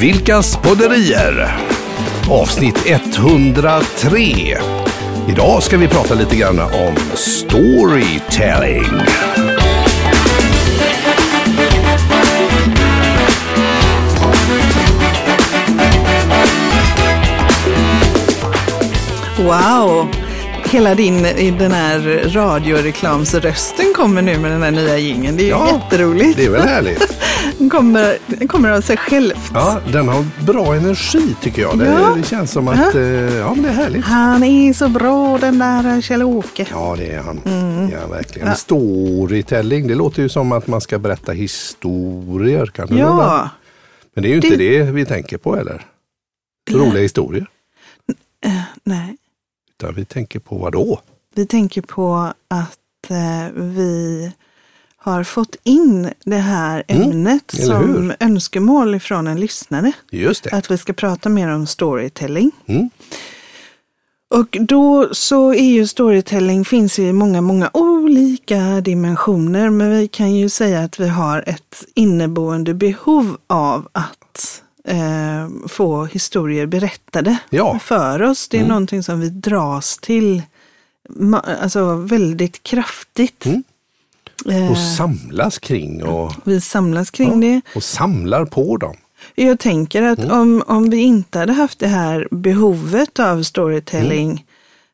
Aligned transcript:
Vilkas 0.00 0.56
podderier? 0.56 1.56
Avsnitt 2.30 2.86
103. 2.86 4.58
Idag 5.28 5.62
ska 5.62 5.78
vi 5.78 5.88
prata 5.88 6.14
lite 6.14 6.36
grann 6.36 6.58
om 6.58 6.96
storytelling. 7.14 8.84
Wow! 19.38 20.19
Hela 20.70 20.94
din, 20.94 21.22
den 21.58 21.72
här 21.72 21.98
radioreklamsrösten 22.28 23.92
kommer 23.96 24.22
nu 24.22 24.38
med 24.38 24.50
den 24.50 24.62
här 24.62 24.70
nya 24.70 24.98
gingen. 24.98 25.36
Det 25.36 25.42
är 25.42 25.44
ju 25.44 25.50
Ja, 25.50 25.80
jätteroligt. 25.84 26.36
Det 26.36 26.44
är 26.44 26.50
väl 26.50 26.62
härligt? 26.68 27.16
Den 27.58 27.70
kommer, 27.70 28.18
den 28.26 28.48
kommer 28.48 28.70
av 28.70 28.80
sig 28.80 28.96
själv. 28.96 29.34
Ja, 29.54 29.80
den 29.92 30.08
har 30.08 30.24
bra 30.46 30.74
energi 30.74 31.34
tycker 31.42 31.62
jag. 31.62 31.78
Det, 31.78 31.86
Ja. 31.86 32.14
det 32.16 32.22
känns 32.28 32.50
som 32.50 32.68
att 32.68 32.94
eh, 32.94 33.02
ja, 33.36 33.54
men 33.54 33.62
det 33.62 33.68
är 33.68 33.72
härligt. 33.72 34.04
Han 34.04 34.42
är 34.42 34.72
så 34.72 34.88
bra 34.88 35.38
den 35.38 35.58
där 35.58 36.00
Kjell-Åke. 36.00 36.66
Ja, 36.70 36.94
det 36.98 37.10
är 37.10 37.18
han. 37.22 37.40
Mm. 37.46 37.90
Ja, 37.90 38.06
verkligen. 38.06 38.56
Storytelling, 38.56 39.86
det 39.88 39.94
låter 39.94 40.22
ju 40.22 40.28
som 40.28 40.52
att 40.52 40.66
man 40.66 40.80
ska 40.80 40.98
berätta 40.98 41.32
historier. 41.32 42.66
Kan 42.66 42.88
vara? 42.88 42.98
Ja, 43.00 43.48
Men 44.14 44.22
det 44.22 44.28
är 44.28 44.30
ju 44.30 44.36
inte 44.36 44.56
Det- 44.56 44.78
det 44.84 44.90
vi 44.92 45.04
tänker 45.04 45.38
på 45.38 45.56
eller? 45.56 45.82
Roliga 46.70 47.02
historier. 47.02 47.46
nej. 48.84 49.16
Utan 49.80 49.94
vi 49.94 50.04
tänker 50.04 50.38
på 50.38 50.56
vad 50.58 50.72
då? 50.72 51.00
Vi 51.34 51.46
tänker 51.46 51.82
på 51.82 52.32
att 52.48 53.10
eh, 53.10 53.52
vi 53.54 54.32
har 54.96 55.24
fått 55.24 55.56
in 55.62 56.10
det 56.24 56.36
här 56.36 56.84
ämnet 56.88 57.54
Mm, 57.54 57.66
som 57.66 58.04
hur? 58.04 58.16
önskemål 58.20 59.00
från 59.00 59.26
en 59.26 59.40
lyssnare. 59.40 59.92
Just 60.10 60.44
det. 60.44 60.50
Att 60.50 60.70
vi 60.70 60.78
ska 60.78 60.92
prata 60.92 61.28
mer 61.28 61.48
om 61.48 61.66
storytelling. 61.66 62.50
Mm. 62.66 62.90
Och 64.34 64.56
då 64.60 65.08
så 65.14 65.54
är 65.54 65.70
ju 65.72 65.86
storytelling 65.86 66.64
finns 66.64 66.98
ju 66.98 67.08
i 67.08 67.12
många, 67.12 67.40
många 67.40 67.70
olika 67.74 68.80
dimensioner. 68.80 69.70
Men 69.70 69.90
vi 69.90 70.08
kan 70.08 70.34
ju 70.34 70.48
säga 70.48 70.80
att 70.80 71.00
vi 71.00 71.08
har 71.08 71.44
ett 71.46 71.84
inneboende 71.94 72.74
behov 72.74 73.36
av 73.46 73.88
att 73.92 74.62
eh, 74.84 75.48
få 75.68 76.04
historier 76.04 76.66
berättade 76.66 77.36
Ja. 77.50 77.78
för 77.78 78.22
oss. 78.22 78.48
Det 78.48 78.58
är 78.58 78.64
någonting 78.66 79.02
som 79.02 79.20
vi 79.20 79.28
dras 79.30 79.98
till 80.02 80.42
alltså 81.62 81.94
väldigt 81.94 82.62
kraftigt. 82.62 83.46
Mm. 83.46 83.62
Eh, 84.48 84.70
Och 84.70 84.78
samlas 84.78 85.58
kring 85.58 86.02
och, 86.04 86.32
vi 86.44 86.60
samlas 86.60 87.10
kring 87.10 87.40
det. 87.40 87.60
och 87.74 87.82
samlar 87.84 88.44
på 88.44 88.76
dem. 88.76 88.96
Jag 89.34 89.58
tänker 89.58 90.02
att 90.02 90.18
Mm. 90.18 90.30
om, 90.40 90.62
om 90.66 90.90
vi 90.90 90.96
inte 91.00 91.38
hade 91.38 91.52
haft 91.52 91.78
det 91.78 91.86
här 91.88 92.28
behovet 92.30 93.18
av 93.20 93.42
storytelling 93.42 94.44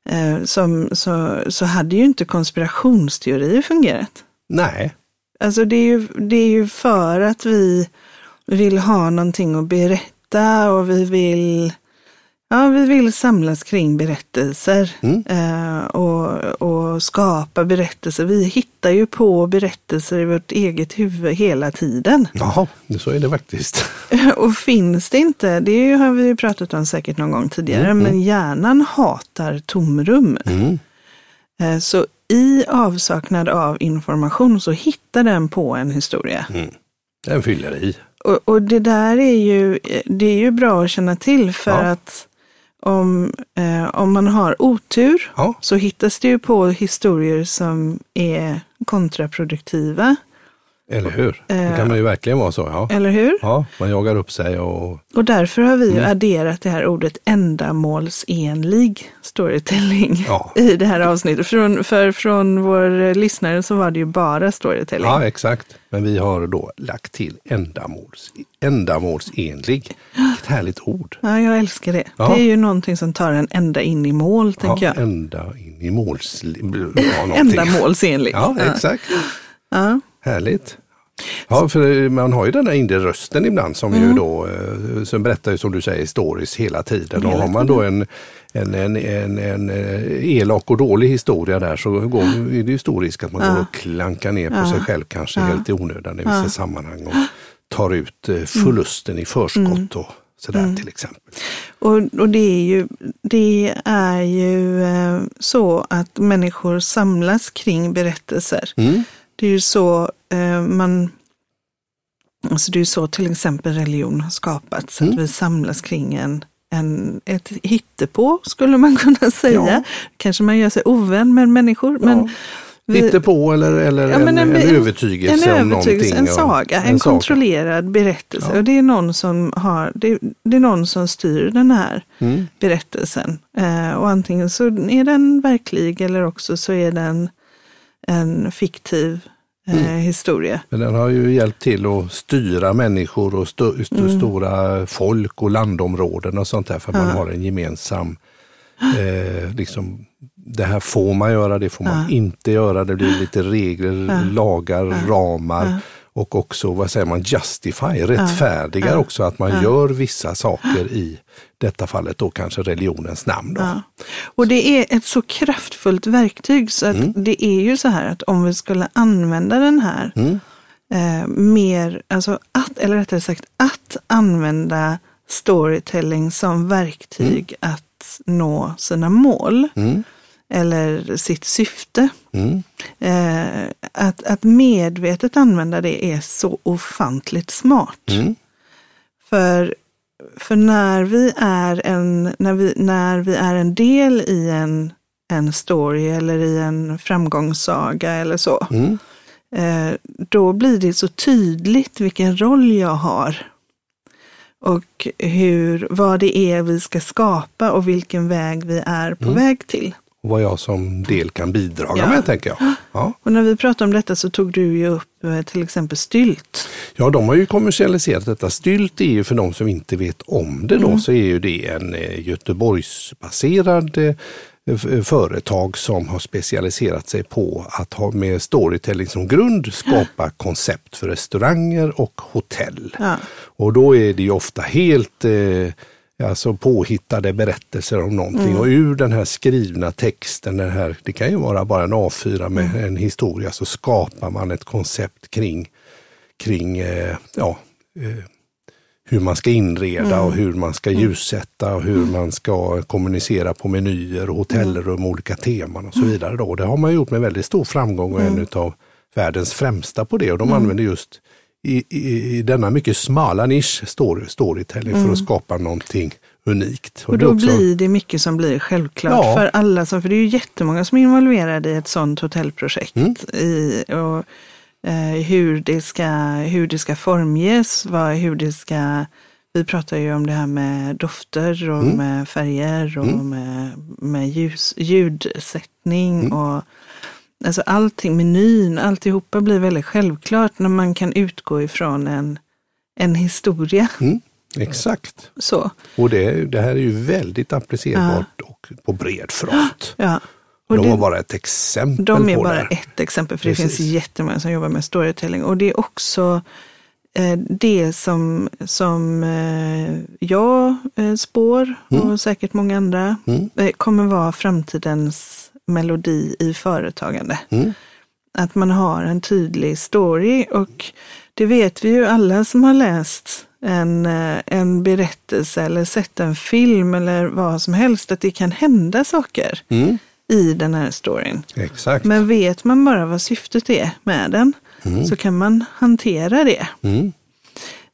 Mm. 0.08 0.36
eh, 0.36 0.44
som, 0.44 0.88
så, 0.92 1.42
så 1.48 1.64
hade 1.64 1.96
ju 1.96 2.04
inte 2.04 2.24
konspirationsteorier 2.24 3.62
fungerat. 3.62 4.24
Nej, 4.48 4.94
Alltså 5.40 5.64
det 5.64 5.76
är, 5.76 5.84
ju, 5.84 6.08
det 6.18 6.36
är 6.36 6.48
ju 6.48 6.68
för 6.68 7.20
att 7.20 7.46
vi 7.46 7.88
vill 8.46 8.78
ha 8.78 9.10
någonting 9.10 9.54
att 9.54 9.66
berätta 9.66 10.72
och 10.72 10.90
vi 10.90 11.04
vill, 11.04 11.72
ja, 12.48 12.68
vi 12.68 12.86
vill 12.86 13.12
samlas 13.12 13.62
kring 13.62 13.96
berättelser 13.96 14.92
Mm. 15.00 15.24
eh, 15.28 15.84
och, 15.86 16.44
och 16.62 17.02
skapa 17.02 17.64
berättelser. 17.64 18.24
Vi 18.24 18.44
hittar 18.44 18.90
ju 18.90 19.06
på 19.06 19.46
berättelser 19.46 20.18
i 20.18 20.24
vårt 20.24 20.52
eget 20.52 20.98
huvud 20.98 21.34
hela 21.34 21.70
tiden. 21.70 22.28
jaha, 22.32 22.66
så 22.98 23.10
är 23.10 23.20
det 23.20 23.30
faktiskt. 23.30 23.84
Och 24.36 24.54
finns 24.56 25.10
det 25.10 25.18
inte, 25.18 25.60
det 25.60 25.92
har 25.92 26.12
vi 26.12 26.26
ju 26.26 26.36
pratat 26.36 26.74
om 26.74 26.86
säkert 26.86 27.16
någon 27.18 27.30
gång 27.30 27.48
tidigare, 27.48 27.94
men 27.94 28.22
hjärnan 28.22 28.80
hatar 28.88 29.58
tomrum. 29.66 30.38
Mm. 30.46 30.78
Eh, 31.60 31.78
Så 31.78 32.06
i 32.28 32.64
avsaknad 32.68 33.48
av 33.48 33.76
information 33.80 34.60
så 34.60 34.70
hittar 34.72 35.24
den 35.24 35.48
på 35.48 35.76
en 35.76 35.90
historia. 35.90 36.46
Den 37.26 37.42
fyller 37.42 37.76
i. 37.76 37.96
Och, 38.26 38.38
och 38.44 38.62
det 38.62 38.78
där 38.78 39.18
är 39.18 39.36
ju, 39.36 39.78
det 40.04 40.26
är 40.26 40.38
ju 40.38 40.50
bra 40.50 40.84
att 40.84 40.90
känna 40.90 41.16
till 41.16 41.52
för 41.52 41.70
Ja. 41.70 41.90
att 41.90 42.28
om, 42.80 43.32
eh, 43.54 43.94
om 43.94 44.12
man 44.12 44.26
har 44.26 44.62
otur 44.62 45.32
Ja, 45.36 45.54
så 45.60 45.76
hittas 45.76 46.18
det 46.18 46.28
ju 46.28 46.38
på 46.38 46.66
historier 46.66 47.44
som 47.44 47.98
är 48.14 48.60
kontraproduktiva. 48.86 50.16
Eller 50.92 51.10
hur? 51.10 51.42
Det 51.46 51.54
Eh. 51.54 51.76
kan 51.76 51.88
man 51.88 51.96
ju 51.96 52.02
verkligen 52.02 52.38
vara 52.38 52.52
så. 52.52 52.62
Ja, 52.72 52.88
Eller 52.92 53.10
hur? 53.10 53.38
ja 53.42 53.64
man 53.80 53.90
jagar 53.90 54.16
upp 54.16 54.30
sig 54.32 54.58
och 54.58 54.98
Och 55.14 55.24
därför 55.24 55.62
har 55.62 55.76
vi 55.76 55.86
ju 55.86 55.98
Mm. 55.98 56.10
adderat 56.10 56.60
det 56.60 56.70
här 56.70 56.86
ordet 56.86 57.18
ändamålsenlig 57.24 59.10
storytelling 59.22 60.24
Ja. 60.28 60.52
i 60.56 60.76
det 60.76 60.86
här 60.86 61.00
avsnittet. 61.00 61.46
Från, 61.46 61.84
för 61.84 62.12
från 62.12 62.62
vår 62.62 63.14
lyssnare 63.14 63.62
så 63.62 63.74
var 63.76 63.90
det 63.90 63.98
ju 63.98 64.04
bara 64.04 64.52
storytelling. 64.52 65.06
Ja, 65.06 65.24
exakt. 65.24 65.66
Men 65.90 66.02
vi 66.04 66.18
har 66.18 66.46
då 66.46 66.70
lagt 66.76 67.12
till 67.12 67.36
ändamåls, 67.44 68.32
ändamålsenlig. 68.62 69.90
Ett 70.40 70.46
härligt 70.46 70.80
ord. 70.82 71.18
Ja, 71.20 71.40
jag 71.40 71.58
älskar 71.58 71.92
det. 71.92 72.04
Ja. 72.16 72.28
Det 72.34 72.40
är 72.40 72.44
ju 72.44 72.56
någonting 72.56 72.96
som 72.96 73.12
tar 73.12 73.32
en 73.32 73.48
ända 73.50 73.80
in 73.82 74.06
i 74.06 74.12
mål, 74.12 74.54
tänker 74.54 74.86
Ja, 74.86 74.92
jag. 74.96 75.02
ända 75.02 75.52
in 75.58 75.78
i 75.82 75.90
måls... 75.90 76.42
Ja, 76.44 77.26
någonting. 77.26 77.36
Ändamålsenligt. 77.60 78.36
Ja, 78.36 78.56
exakt. 78.74 79.02
Ja. 79.70 80.00
Härligt. 80.26 80.78
Ja, 81.48 81.68
för 81.68 82.08
man 82.08 82.32
har 82.32 82.46
ju 82.46 82.52
den 82.52 82.64
där 82.64 82.72
indie-rösten 82.72 83.46
ibland 83.46 83.76
som 83.76 83.94
Mm. 83.94 84.08
ju 84.08 84.14
då, 84.14 84.46
eh, 84.46 85.04
som 85.04 85.22
berättar 85.22 85.52
ju 85.52 85.58
som 85.58 85.72
du 85.72 85.80
säger 85.80 86.06
stories 86.06 86.56
hela 86.56 86.82
tiden. 86.82 87.26
Och 87.26 87.32
har 87.32 87.48
man 87.48 87.66
då 87.66 87.82
en, 87.82 88.06
en, 88.52 88.74
en, 88.74 88.96
en, 88.96 89.38
en 89.38 89.70
eh, 89.70 90.36
elak 90.36 90.70
och 90.70 90.76
dålig 90.76 91.08
historia 91.08 91.58
där 91.58 91.76
så 91.76 91.90
går, 91.90 92.22
är 92.22 92.62
det 92.62 92.72
ju 92.72 92.78
stor 92.78 93.00
risk 93.02 93.22
att 93.24 93.32
man 93.32 93.54
går 93.54 93.60
och 93.60 93.74
klankar 93.74 94.32
ner 94.32 94.50
på 94.50 94.66
sig 94.66 94.80
själv 94.80 95.04
kanske 95.08 95.40
helt 95.40 95.68
i 95.68 95.72
onödan 95.72 96.20
i 96.20 96.22
vissa 96.22 96.48
sammanhang 96.48 97.06
och 97.06 97.12
tar 97.68 97.94
ut 97.94 98.28
eh, 98.28 98.36
förlusten 98.44 99.18
i 99.18 99.24
förskott 99.24 99.96
och 99.96 100.06
sådär 100.40 100.74
till 100.76 100.88
exempel. 100.88 101.20
Och, 101.78 102.20
och 102.20 102.28
det 102.28 102.38
är 102.38 102.62
ju, 102.62 102.86
det 103.22 103.74
är 103.84 104.20
ju 104.22 104.82
eh, 104.82 105.20
så 105.40 105.86
att 105.90 106.18
människor 106.18 106.80
samlas 106.80 107.50
kring 107.50 107.92
berättelser. 107.92 108.70
Mm. 108.76 109.02
Det 109.36 109.46
är 109.46 109.50
ju 109.50 109.60
så 109.60 110.12
eh, 110.32 110.62
man, 110.62 111.10
alltså 112.50 112.72
det 112.72 112.76
är 112.76 112.80
ju 112.80 112.84
så 112.84 113.06
till 113.06 113.30
exempel 113.30 113.74
religion 113.74 114.20
har 114.20 114.30
skapats, 114.30 115.00
Mm. 115.00 115.12
att 115.14 115.20
vi 115.20 115.28
samlas 115.28 115.80
kring 115.80 116.14
en, 116.14 116.44
en, 116.72 117.20
ett 117.24 117.52
hittepå 117.62 118.40
skulle 118.42 118.78
man 118.78 118.96
kunna 119.00 119.30
säga. 119.30 119.60
Ja. 119.66 119.82
Kanske 120.16 120.42
man 120.42 120.58
gör 120.58 120.70
sig 120.70 120.82
ovän 120.84 121.34
med 121.34 121.48
människor, 121.48 121.98
men 121.98 122.28
vi- 122.88 123.02
Lite 123.02 123.20
på 123.20 123.52
eller, 123.52 123.72
eller 123.72 124.08
Ja, 124.08 124.14
en, 124.18 124.28
en, 124.28 124.38
en- 124.38 124.56
övertygelse 124.76 125.50
en 125.50 125.62
om 125.62 125.72
övertygelse, 125.72 126.14
en 126.16 126.26
saga, 126.26 126.82
en, 126.82 126.98
saga. 126.98 127.12
kontrollerad 127.12 127.90
berättelse. 127.90 128.48
Ja. 128.52 128.58
Och 128.58 128.64
det 128.64 128.78
är 128.78 128.82
någon 128.82 129.14
som 129.14 129.52
har, 129.56 129.92
det, 129.94 130.18
det 130.44 130.56
är 130.56 130.60
någon 130.60 130.86
som 130.86 131.08
styr 131.08 131.50
den 131.50 131.70
här 131.70 132.04
Mm. 132.18 132.46
berättelsen. 132.60 133.38
Eh, 133.58 133.92
och 133.92 134.08
antingen 134.10 134.50
så 134.50 134.66
är 134.66 135.04
den 135.04 135.40
verklig 135.40 136.00
eller 136.00 136.22
också 136.24 136.56
så 136.56 136.72
är 136.72 136.92
den 136.92 137.28
en 138.06 138.52
fiktiv 138.52 139.20
eh, 139.66 139.74
Mm. 139.86 139.96
historia. 140.00 140.60
Men 140.68 140.80
den 140.80 140.94
har 140.94 141.08
ju 141.08 141.34
hjälpt 141.34 141.62
till 141.62 141.86
att 141.86 142.12
styra 142.12 142.72
människor 142.72 143.34
och 143.34 143.42
st 143.42 143.64
st 143.80 143.96
Mm. 143.98 144.18
stora 144.18 144.86
folk 144.86 145.42
och 145.42 145.50
landområden 145.50 146.38
och 146.38 146.46
sånt 146.46 146.66
där 146.66 146.78
för 146.78 146.92
att 146.92 146.98
man 146.98 147.10
har 147.16 147.26
en 147.30 147.42
gemensam, 147.42 148.16
eh, 148.98 149.54
liksom, 149.54 150.04
det 150.36 150.64
här 150.64 150.80
får 150.80 151.14
man 151.14 151.32
göra, 151.32 151.58
det 151.58 151.68
får 151.68 151.84
man 151.84 152.10
inte 152.10 152.50
göra, 152.52 152.84
det 152.84 152.96
blir 152.96 153.20
lite 153.20 153.42
regler, 153.42 154.24
lagar, 154.32 154.84
ramar 155.08 155.78
och 156.12 156.34
också, 156.34 156.72
vad 156.72 156.90
säger 156.90 157.06
man, 157.06 157.22
justify, 157.22 157.86
rättfärdigar 158.02 158.96
också 158.96 159.22
att 159.22 159.38
man 159.38 159.62
gör 159.62 159.88
vissa 159.88 160.34
saker 160.34 160.86
i 160.92 161.18
detta 161.58 161.86
fallet 161.86 162.18
då 162.18 162.30
kanske 162.30 162.62
religionens 162.62 163.26
namn. 163.26 163.54
Då. 163.54 163.60
Ja. 163.62 163.82
Och 164.24 164.48
det 164.48 164.68
är 164.68 164.96
ett 164.96 165.04
så 165.04 165.22
kraftfullt 165.22 166.06
verktyg 166.06 166.72
så 166.72 166.86
att 166.86 166.96
det 167.14 167.44
är 167.44 167.60
ju 167.60 167.76
så 167.76 167.88
här 167.88 168.06
att 168.06 168.22
om 168.22 168.44
vi 168.44 168.54
skulle 168.54 168.88
använda 168.92 169.58
den 169.58 169.80
här 169.80 170.12
eh, 170.94 171.26
mer, 171.26 172.02
alltså 172.08 172.38
att, 172.52 172.78
eller 172.78 172.96
rättare 172.96 173.20
sagt 173.20 173.44
att 173.56 173.96
använda 174.06 174.98
storytelling 175.28 176.30
som 176.30 176.68
verktyg 176.68 177.54
att 177.60 177.82
nå 178.26 178.74
sina 178.78 179.08
mål 179.08 179.68
Mm. 179.74 180.04
eller 180.48 181.16
sitt 181.16 181.44
syfte. 181.44 182.08
Mm. 182.32 182.62
Eh, 182.98 183.68
att, 183.92 184.22
att 184.22 184.42
medvetet 184.42 185.36
använda 185.36 185.80
det 185.80 186.04
är 186.04 186.20
så 186.20 186.58
ofantligt 186.62 187.50
smart. 187.50 188.10
Mm. 188.10 188.34
För, 189.30 189.74
för 190.36 190.56
när, 190.56 191.04
vi 191.04 191.32
är 191.36 191.82
en, 191.86 192.34
när, 192.38 192.52
vi, 192.54 192.72
när 192.76 193.18
vi 193.20 193.34
är 193.34 193.54
en 193.54 193.74
del 193.74 194.20
i 194.20 194.50
en, 194.50 194.92
en 195.32 195.52
story 195.52 196.08
eller 196.08 196.38
i 196.38 196.58
en 196.58 196.98
framgångssaga 196.98 198.10
eller 198.12 198.36
så, 198.36 198.66
Mm. 198.70 198.98
eh, 199.56 199.94
då 200.30 200.52
blir 200.52 200.78
det 200.78 200.92
så 200.92 201.08
tydligt 201.08 202.00
vilken 202.00 202.36
roll 202.40 202.72
jag 202.72 202.94
har. 202.94 203.36
och 204.60 205.08
hur, 205.18 205.86
vad 205.90 206.20
det 206.20 206.38
är 206.38 206.62
vi 206.62 206.80
ska 206.80 207.00
skapa 207.00 207.70
och 207.72 207.88
vilken 207.88 208.28
väg 208.28 208.64
vi 208.64 208.82
är 208.86 209.14
på 209.14 209.24
Mm. 209.24 209.34
väg 209.36 209.66
till. 209.66 209.94
Och 210.26 210.30
vad 210.30 210.42
jag 210.42 210.58
som 210.58 211.02
del 211.02 211.30
kan 211.30 211.52
bidra 211.52 211.86
Ja. 211.96 212.08
med, 212.08 212.26
tänker 212.26 212.50
jag. 212.50 212.74
Ja. 212.92 213.12
Och 213.22 213.32
när 213.32 213.42
vi 213.42 213.56
pratade 213.56 213.84
om 213.84 213.92
detta 213.92 214.16
så 214.16 214.30
tog 214.30 214.52
du 214.52 214.78
ju 214.78 214.86
upp 214.88 215.24
eh, 215.24 215.42
till 215.42 215.62
exempel 215.62 215.96
sylt. 215.98 216.68
ja, 216.96 217.10
de 217.10 217.28
har 217.28 217.34
ju 217.34 217.46
kommersialiserat 217.46 218.26
detta. 218.26 218.50
Stylt 218.50 219.00
är 219.00 219.04
ju 219.04 219.24
för 219.24 219.34
de 219.34 219.54
som 219.54 219.68
inte 219.68 219.96
vet 219.96 220.22
om 220.22 220.66
det 220.66 220.76
då, 220.78 220.98
så 220.98 221.12
är 221.12 221.24
ju 221.24 221.38
det 221.38 221.66
en 221.66 221.94
eh, 221.94 222.28
Göteborgsbaserad 222.28 223.98
eh, 223.98 224.14
företag 225.02 225.78
som 225.78 226.08
har 226.08 226.18
specialiserat 226.18 227.08
sig 227.08 227.22
på 227.22 227.66
att 227.70 227.94
ha 227.94 228.10
med 228.10 228.42
storytelling 228.42 229.06
som 229.06 229.28
grund 229.28 229.66
skapa 229.72 230.30
koncept 230.30 230.96
för 230.96 231.08
restauranger 231.08 232.00
och 232.00 232.20
hotell. 232.32 232.96
Ja. 232.98 233.16
Och 233.56 233.72
då 233.72 233.96
är 233.96 234.12
det 234.14 234.22
ju 234.22 234.30
ofta 234.30 234.62
helt 234.62 235.24
eh, 235.24 235.72
alltså 236.22 236.54
påhittade 236.54 237.32
berättelser 237.32 238.02
om 238.02 238.16
någonting. 238.16 238.56
Och 238.56 238.66
ur 238.66 238.94
den 238.94 239.12
här 239.12 239.24
skrivna 239.24 239.92
texten, 239.92 240.56
den 240.56 240.70
här, 240.70 240.96
det 241.02 241.12
kan 241.12 241.30
ju 241.30 241.36
vara 241.36 241.64
bara 241.64 241.84
en 241.84 241.94
A4 241.94 242.48
med 242.48 242.84
en 242.84 242.96
historia, 242.96 243.50
så 243.50 243.64
skapar 243.64 244.30
man 244.30 244.50
ett 244.50 244.64
koncept 244.64 245.30
kring, 245.30 245.68
kring 246.36 246.78
eh, 246.78 247.16
ja, 247.36 247.58
eh, 248.00 248.24
hur 249.08 249.20
man 249.20 249.36
ska 249.36 249.50
inreda 249.50 250.20
och 250.20 250.32
hur 250.32 250.52
man 250.52 250.74
ska 250.74 250.90
ljussätta 250.90 251.74
och 251.74 251.82
hur 251.82 252.06
man 252.06 252.32
ska 252.32 252.82
kommunicera 252.82 253.54
på 253.54 253.68
menyer 253.68 254.30
och 254.30 254.36
hotellrum, 254.36 255.06
olika 255.06 255.36
teman 255.36 255.86
och 255.86 255.94
så 255.94 256.04
vidare. 256.04 256.36
Då. 256.36 256.54
Det 256.54 256.64
har 256.64 256.76
man 256.76 256.94
gjort 256.94 257.10
med 257.10 257.20
väldigt 257.20 257.46
stor 257.46 257.64
framgång 257.64 258.12
och 258.12 258.20
en 258.20 258.46
av 258.52 258.74
världens 259.14 259.54
främsta 259.54 260.04
på 260.04 260.18
det. 260.18 260.32
Och 260.32 260.38
de 260.38 260.52
använder 260.52 260.84
just 260.84 261.20
i, 261.66 261.84
i, 261.88 262.36
i 262.38 262.42
denna 262.42 262.70
mycket 262.70 262.96
smala 262.96 263.46
nisch 263.46 263.82
story, 263.88 264.28
storytelling 264.28 265.04
för 265.04 265.12
att 265.12 265.18
skapa 265.18 265.56
någonting 265.56 266.12
unikt. 266.46 267.04
Och 267.06 267.14
är 267.14 267.18
då 267.18 267.26
också- 267.26 267.46
blir 267.46 267.76
det 267.76 267.88
mycket 267.88 268.20
som 268.22 268.36
blir 268.36 268.58
självklart 268.58 269.24
Ja. 269.24 269.34
för 269.36 269.50
alla. 269.52 269.86
Som, 269.86 270.02
för 270.02 270.08
det 270.08 270.14
är 270.14 270.20
ju 270.20 270.26
jättemånga 270.26 270.84
som 270.84 270.98
är 270.98 271.02
involverade 271.02 271.70
i 271.70 271.74
ett 271.76 271.88
sådant 271.88 272.20
hotellprojekt. 272.20 272.96
Mm. 272.96 273.14
I, 273.32 273.84
och, 273.88 274.24
eh, 274.90 275.22
hur, 275.26 275.60
det 275.60 275.80
ska, 275.80 276.06
hur 276.30 276.66
det 276.66 276.78
ska 276.78 276.96
formges, 276.96 277.86
vad, 277.86 278.14
hur 278.14 278.34
det 278.36 278.52
ska... 278.52 279.04
Vi 279.54 279.64
pratar 279.64 279.96
ju 279.96 280.14
om 280.14 280.26
det 280.26 280.32
här 280.32 280.46
med 280.46 280.96
dofter 280.96 281.70
och 281.70 281.82
Mm. 281.82 281.96
med 281.96 282.28
färger 282.28 282.98
och 282.98 283.06
med, 283.06 283.70
med 283.98 284.28
ljus, 284.28 284.74
ljudsättning. 284.76 286.20
Mm. 286.20 286.32
och 286.32 286.62
Alltså 287.44 287.62
allting, 287.66 288.16
menyn, 288.16 288.78
alltihopa 288.78 289.40
blir 289.40 289.58
väldigt 289.58 289.84
självklart 289.84 290.58
när 290.58 290.68
man 290.68 290.94
kan 290.94 291.12
utgå 291.12 291.62
ifrån 291.62 292.06
en, 292.06 292.38
en 293.00 293.14
historia. 293.14 293.88
Mm, 294.00 294.20
exakt. 294.58 295.30
Så. 295.36 295.70
Och 295.96 296.10
det, 296.10 296.44
det 296.44 296.60
här 296.60 296.70
är 296.70 296.74
ju 296.76 296.90
väldigt 297.04 297.52
applicerbart 297.52 298.40
och 298.44 298.68
på 298.84 298.92
bred 298.92 299.30
front. 299.30 299.94
Ja. 299.96 300.20
Och 300.68 300.76
De 300.76 300.82
det- 300.82 300.90
var 300.90 300.96
bara 300.96 301.18
ett 301.18 301.34
exempel 301.34 302.04
De 302.04 302.28
är 302.28 302.36
på 302.36 302.42
bara 302.42 302.54
det. 302.54 302.74
ett 302.74 303.00
exempel, 303.00 303.38
för 303.38 303.48
det 303.48 303.54
Precis. 303.54 303.76
finns 303.76 303.88
jättemånga 303.90 304.40
som 304.40 304.50
jobbar 304.50 304.68
med 304.68 304.84
storytelling. 304.84 305.44
Och 305.44 305.56
det 305.56 305.70
är 305.70 305.80
också 305.80 306.42
eh, 307.14 307.38
det 307.38 307.92
som, 307.92 308.48
som 308.64 309.22
eh, 309.24 309.98
jag 310.28 310.76
eh, 310.96 311.14
spår, 311.14 311.74
och 311.88 312.20
säkert 312.20 312.52
många 312.52 312.76
andra, 312.76 313.16
Mm. 313.26 313.50
kommer 313.76 314.04
vara 314.04 314.32
framtidens 314.32 315.45
melodi 315.66 316.36
i 316.38 316.54
företagande. 316.54 317.38
Mm. 317.50 317.72
Att 318.38 318.54
man 318.54 318.70
har 318.70 319.02
en 319.04 319.20
tydlig 319.20 319.78
story 319.78 320.46
och 320.50 320.84
det 321.34 321.46
vet 321.46 321.84
vi 321.84 321.88
ju 321.88 322.06
alla 322.06 322.44
som 322.44 322.64
har 322.64 322.74
läst 322.74 323.46
en, 323.62 324.06
eh, 324.06 324.36
en 324.46 324.82
berättelse 324.82 325.62
eller 325.62 325.84
sett 325.84 326.20
en 326.20 326.34
film 326.36 326.94
eller 326.94 327.26
vad 327.26 327.62
som 327.62 327.74
helst, 327.74 328.12
att 328.12 328.20
det 328.20 328.30
kan 328.30 328.52
hända 328.52 329.04
saker 329.04 329.62
Mm, 329.68 329.98
i 330.32 330.52
den 330.54 330.74
här 330.74 330.90
storyn. 330.90 331.42
exakt. 331.54 332.04
Men 332.04 332.26
vet 332.28 332.64
man 332.64 332.84
bara 332.84 333.06
vad 333.06 333.22
syftet 333.22 333.70
är 333.70 333.90
med 334.02 334.30
den 334.30 334.52
så 335.08 335.16
kan 335.16 335.38
man 335.38 335.64
hantera 335.72 336.44
det. 336.44 336.68
Mm, 336.82 337.12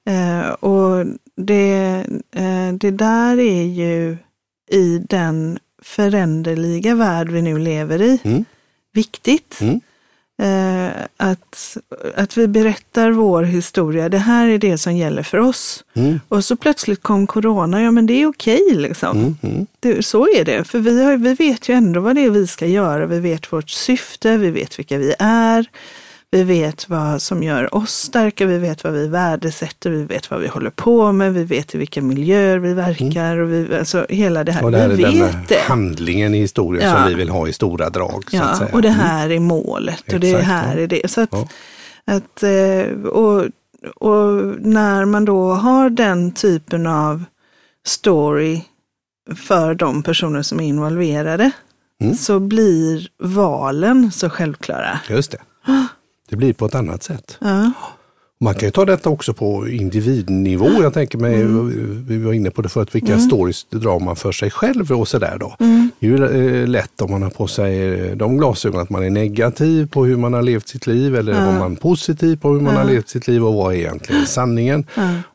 Eh, 0.05 0.49
och 0.51 1.07
det, 1.37 2.05
eh, 2.35 2.73
det 2.73 2.91
där 2.91 3.39
är 3.39 3.63
ju 3.63 4.17
i 4.71 4.99
den 5.09 5.59
föränderliga 5.83 6.95
värld 6.95 7.29
vi 7.31 7.43
nu 7.43 7.59
lever 7.59 8.03
i 8.03 8.19
Mm. 8.25 8.45
viktigt. 8.93 9.59
Mm. 9.61 9.81
Eh, 10.43 10.93
att, 11.17 11.77
att 12.17 12.37
vi 12.37 12.49
berättar 12.49 13.11
vår 13.11 13.43
historia. 13.43 14.09
Det 14.09 14.19
här 14.19 14.49
är 14.49 14.59
det 14.59 14.79
som 14.79 14.97
gäller 14.97 15.23
för 15.23 15.39
oss. 15.39 15.85
Mm. 15.95 16.21
Och 16.29 16.45
så 16.45 16.57
plötsligt 16.57 17.03
kom 17.03 17.27
corona. 17.27 17.83
Ja, 17.83 17.91
men 17.91 18.07
det 18.07 18.23
är 18.23 18.27
okej 18.27 18.63
liksom. 18.71 19.19
Mm. 19.19 19.37
Mm. 19.43 19.67
Det, 19.81 20.07
så 20.07 20.29
är 20.37 20.45
det, 20.45 20.65
för 20.65 20.79
vi, 20.79 21.05
har, 21.05 21.17
vi 21.17 21.35
vet 21.35 21.69
ju 21.69 21.75
ändå 21.75 22.01
vad 22.01 22.15
det 22.15 22.25
är 22.25 22.31
vi 22.31 22.47
ska 22.47 22.67
göra. 22.67 23.07
Vi 23.07 23.21
vet 23.21 23.53
vårt 23.53 23.71
syfte, 23.71 24.37
vi 24.37 24.51
vet 24.51 24.79
vilka 24.79 24.99
vi 24.99 25.15
är. 25.19 25.67
Vi 26.35 26.43
vet 26.43 26.89
vad 26.89 27.23
som 27.23 27.43
gör 27.43 27.75
oss 27.75 27.91
starka, 27.93 28.47
vi 28.47 28.59
vet 28.59 28.85
vad 28.85 28.93
vi 28.93 29.09
värdesätter, 29.09 29.91
vi 29.91 30.05
vet 30.05 30.31
vad 30.31 30.41
vi 30.41 30.49
håller 30.49 30.71
på 30.71 31.13
med, 31.13 31.35
vi 31.35 31.45
vet 31.45 31.75
i 31.75 31.79
vilka 31.79 32.03
miljöer 32.03 32.59
vi 32.59 32.75
verkar 32.75 33.37
och 33.39 33.53
vi, 33.53 33.77
alltså 33.79 34.07
hela 34.09 34.45
det 34.45 34.53
här. 34.53 34.65
Och 34.65 34.73
det 34.73 34.79
här 34.79 34.89
vi 34.89 35.03
är 35.05 35.11
den 35.11 35.19
vet 35.21 35.49
det. 35.49 35.59
handlingen 35.61 36.35
i 36.35 36.39
historien 36.39 36.89
Ja. 36.91 36.97
som 36.97 37.09
vi 37.09 37.15
vill 37.15 37.29
ha 37.29 37.49
i 37.49 37.53
stora 37.53 37.91
drag. 37.91 38.25
Ja, 38.31 38.67
och 38.73 38.83
det 38.83 38.89
här 38.91 39.31
är 39.31 39.41
målet 39.41 40.13
och 40.13 40.21
det 40.21 40.31
Exakt, 40.31 40.47
här 40.47 40.77
ja. 40.77 40.83
är 40.83 40.87
det. 40.87 41.11
Så 41.11 41.21
att, 41.21 41.29
Ja. 41.33 41.49
att, 42.05 42.43
eh, 42.43 43.05
och, 43.07 43.45
och 43.97 44.45
när 44.61 45.05
man 45.05 45.25
då 45.25 45.53
har 45.53 45.91
den 45.91 46.33
typen 46.33 46.87
av 46.87 47.25
story 47.87 48.61
för 49.37 49.75
de 49.75 50.03
personer 50.03 50.43
som 50.43 50.61
är 50.61 50.65
involverade 50.65 51.51
Mm. 52.01 52.15
så 52.17 52.41
blir 52.41 53.09
valen 53.23 54.13
så 54.13 54.31
självklara. 54.31 55.01
Just 55.11 55.31
det. 55.33 55.39
Det 56.33 56.37
blir 56.37 56.53
på 56.53 56.67
ett 56.67 56.75
annat 56.75 57.03
sätt. 57.03 57.39
Ja, 57.41 57.73
Man 58.41 58.55
kan 58.55 58.67
ju 58.67 58.71
ta 58.71 58.85
detta 58.85 59.11
också 59.11 59.35
på 59.35 59.69
individnivå. 59.69 60.69
Jag 60.83 60.95
tänker 60.95 61.19
mig, 61.19 61.41
Mm. 61.41 62.05
vi 62.09 62.19
var 62.19 62.33
inne 62.33 62.51
på 62.51 62.63
det 62.63 62.69
förut, 62.69 62.95
vilka 62.95 63.19
stories 63.19 63.65
drar 63.71 64.01
man 64.01 64.17
för 64.17 64.33
sig 64.33 64.51
själv 64.51 64.93
och 64.93 65.09
sådär 65.09 65.37
då. 65.41 65.57
Mm. 65.61 65.91
Det 66.01 66.07
är 66.07 66.11
ju 66.11 66.63
eh, 66.63 66.67
lätt 66.69 67.03
om 67.03 67.11
man 67.11 67.23
har 67.23 67.31
på 67.31 67.47
sig 67.47 68.01
eh, 68.01 68.17
de 68.17 68.37
glasögonen 68.37 68.83
att 68.83 68.91
man 68.91 69.05
är 69.05 69.11
negativ 69.11 69.87
på 69.87 70.05
hur 70.05 70.17
man 70.17 70.33
har 70.33 70.43
levt 70.43 70.69
sitt 70.69 70.87
liv 70.87 71.17
eller 71.17 71.49
om 71.49 71.59
man 71.59 71.73
är 71.73 71.77
positiv 71.77 72.37
på 72.37 72.49
hur 72.53 72.61
man 72.61 72.77
har 72.77 72.85
levt 72.85 73.09
sitt 73.09 73.29
liv 73.29 73.45
och 73.47 73.55
vad 73.55 73.73
är 73.75 73.79
egentligen 73.79 74.27
sanningen. 74.27 74.85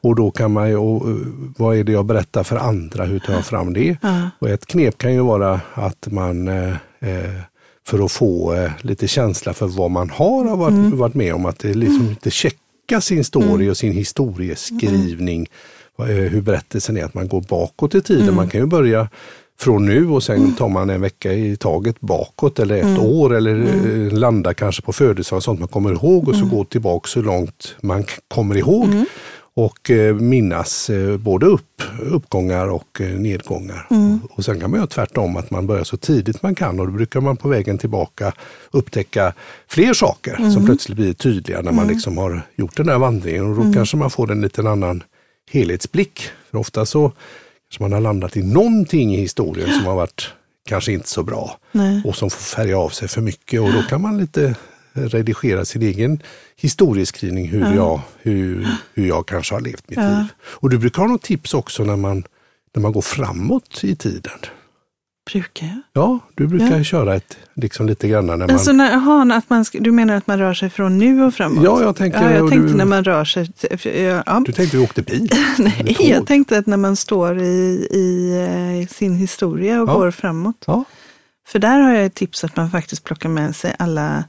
Och 0.02 0.16
då 0.16 0.32
kan 0.32 0.52
man 0.52 0.70
ju, 0.70 0.76
och, 0.78 1.10
eh, 1.10 1.16
vad 1.58 1.78
är 1.78 1.84
det 1.84 1.92
jag 1.92 2.06
berättar 2.06 2.44
för 2.44 2.56
andra, 2.56 3.06
hur 3.06 3.20
tar 3.20 3.34
jag 3.34 3.46
fram 3.46 3.74
det? 3.74 3.98
Och 4.40 4.50
ett 4.50 4.66
knep 4.66 4.98
kan 4.98 5.14
ju 5.14 5.22
vara 5.22 5.62
att 5.74 6.08
man 6.12 6.48
eh, 6.48 6.74
för 7.88 8.06
att 8.06 8.12
få 8.12 8.54
eh, 8.54 8.72
lite 8.82 9.08
känsla 9.08 9.54
för 9.54 9.68
vad 9.68 9.92
man 9.92 10.10
har 10.10 10.58
varit, 10.58 10.94
varit 10.94 11.14
med 11.14 11.34
om, 11.34 11.46
att 11.46 11.60
det 11.60 11.74
liksom 11.74 12.10
inte 12.10 12.32
checka 12.32 13.02
sin 13.02 13.24
story 13.24 13.70
och 13.70 13.78
sin 13.78 13.94
historieskrivning, 13.94 15.48
eh, 16.00 16.06
hur 16.06 16.42
berättelsen 16.42 16.98
är, 16.98 17.04
att 17.04 17.14
man 17.14 17.28
går 17.28 17.42
bakåt 17.42 17.96
i 17.96 18.02
tiden. 18.02 18.36
Man 18.36 18.50
kan 18.50 18.62
ju 18.62 18.68
börja 18.68 19.10
från 19.60 19.86
nu 19.86 20.10
och 20.10 20.24
sen 20.24 20.56
tar 20.56 20.70
man 20.70 20.90
en 20.90 21.02
vecka 21.02 21.34
i 21.34 21.56
taget 21.56 22.00
bakåt 22.00 22.60
eller 22.60 22.76
ett 22.76 23.00
år 23.00 23.36
eller 23.36 23.56
eh, 23.60 24.14
landar 24.14 24.54
kanske 24.54 24.82
på 24.82 24.94
födelsedag 24.94 25.38
och 25.38 25.44
sånt. 25.44 25.60
Man 25.60 25.70
kommer 25.70 25.92
ihåg 25.92 26.28
och 26.28 26.36
så 26.36 26.46
går 26.46 26.64
tillbaka 26.64 27.08
så 27.08 27.22
långt 27.22 27.76
man 27.82 28.04
kommer 28.28 28.58
ihåg 28.58 28.90
och 29.58 29.92
eh, 29.92 30.16
minnas 30.16 30.90
eh, 30.90 31.18
både 31.18 31.46
upp, 31.46 31.82
uppgångar 32.00 32.68
och 32.68 33.02
eh, 33.02 33.08
nedgångar. 33.08 33.88
Och 34.30 34.46
sen 34.46 34.60
kan 34.60 34.72
man 34.72 34.78
göra 34.80 34.88
tvärtom, 34.88 35.38
att 35.38 35.52
man 35.52 35.68
börjar 35.68 35.84
så 35.84 35.98
tidigt 35.98 36.42
man 36.42 36.56
kan 36.56 36.80
och 36.80 36.86
då 36.86 36.92
brukar 36.92 37.22
man 37.22 37.38
på 37.38 37.50
vägen 37.50 37.78
tillbaka 37.78 38.34
upptäcka 38.72 39.34
fler 39.68 39.94
saker 39.94 40.50
som 40.52 40.66
plötsligt 40.66 40.98
blir 40.98 41.14
tydliga 41.14 41.62
när 41.62 41.72
man 41.72 41.88
liksom 41.88 42.18
har 42.18 42.42
gjort 42.56 42.78
den 42.78 42.90
här 42.90 42.98
vandringen 42.98 43.46
och 43.46 43.66
då 43.66 43.74
kanske 43.74 43.98
man 43.98 44.10
får 44.10 44.32
en 44.32 44.42
liten 44.42 44.68
annan 44.68 45.04
helhetsblick. 45.52 46.22
För 46.52 46.58
ofta 46.58 46.86
så 46.86 47.12
kanske 47.70 47.84
man 47.84 47.92
har 47.92 48.02
landat 48.02 48.38
i 48.38 48.44
någonting 48.44 49.16
i 49.16 49.18
historien 49.18 49.74
som 49.74 49.86
har 49.86 49.96
varit 49.96 50.30
kanske 50.68 50.92
inte 50.92 51.10
så 51.10 51.24
bra 51.24 51.58
Nej. 51.72 52.02
och 52.06 52.16
som 52.16 52.30
får 52.30 52.42
färga 52.42 52.78
av 52.80 52.90
sig 52.90 53.08
för 53.08 53.22
mycket 53.22 53.62
och 53.62 53.74
då 53.74 53.82
kan 53.82 54.02
man 54.02 54.18
lite 54.18 54.56
redigera 54.98 55.66
sin 55.66 55.82
egen 55.82 56.22
historieskrivning 56.56 57.48
hur, 57.48 57.76
jag, 57.76 58.02
hur, 58.22 58.68
hur 58.94 59.08
jag 59.08 59.28
kanske 59.28 59.54
har 59.56 59.62
levt 59.62 59.90
mitt 59.90 60.00
liv. 60.00 60.26
Och 60.44 60.70
du 60.70 60.78
brukar 60.78 61.02
ha 61.02 61.10
något 61.10 61.22
tips 61.22 61.54
också 61.54 61.84
när 61.84 61.96
man, 61.96 62.24
när 62.76 62.82
man 62.82 62.92
går 62.92 63.02
framåt 63.02 63.84
i 63.84 63.96
tiden. 63.96 64.32
brukar 65.34 65.68
jag. 65.68 65.82
Ja, 65.94 66.20
du 66.36 66.48
brukar 66.48 66.78
Ja. 66.78 66.84
köra 66.84 67.16
ett, 67.16 67.38
liksom 67.54 67.88
lite 67.88 68.08
grann 68.08 68.26
när 68.26 68.38
man... 68.38 68.50
Alltså 68.50 68.72
när, 68.72 68.94
aha, 68.96 69.34
att 69.34 69.50
man, 69.50 69.66
du 69.74 69.92
menar 69.92 70.16
att 70.16 70.28
man 70.28 70.40
rör 70.40 70.54
sig 70.54 70.70
från 70.70 70.98
nu 70.98 71.24
och 71.24 71.34
framåt? 71.34 71.64
Ja, 71.64 71.82
jag 71.82 71.96
tänker- 71.96 72.24
Ja, 72.24 72.32
jag 72.32 72.50
tänkte 72.50 72.68
du- 72.72 72.78
när 72.78 72.86
man 72.86 73.04
rör 73.04 73.26
sig. 73.26 73.52
Ja, 73.84 74.24
ja. 74.26 74.42
Du 74.46 74.52
tänkte 74.52 74.78
vi 74.78 74.84
åkte 74.84 75.02
bil? 75.02 75.30
Nej, 75.58 75.98
jag 76.00 76.28
tänkte 76.28 76.58
att 76.58 76.66
när 76.66 76.78
man 76.78 76.96
står 76.96 77.40
i, 77.42 77.88
i 77.92 78.34
eh, 78.82 78.88
sin 78.96 79.16
historia 79.16 79.82
och 79.82 79.90
Ja. 79.90 79.94
går 79.94 80.12
framåt. 80.12 80.64
Ja, 80.68 80.84
För 81.48 81.60
där 81.60 81.80
har 81.80 81.92
jag 81.94 82.06
ett 82.06 82.16
tips 82.16 82.44
att 82.44 82.56
man 82.56 82.72
faktiskt 82.72 83.04
plockar 83.04 83.30
med 83.30 83.56
sig 83.56 83.76
alla, 83.80 84.24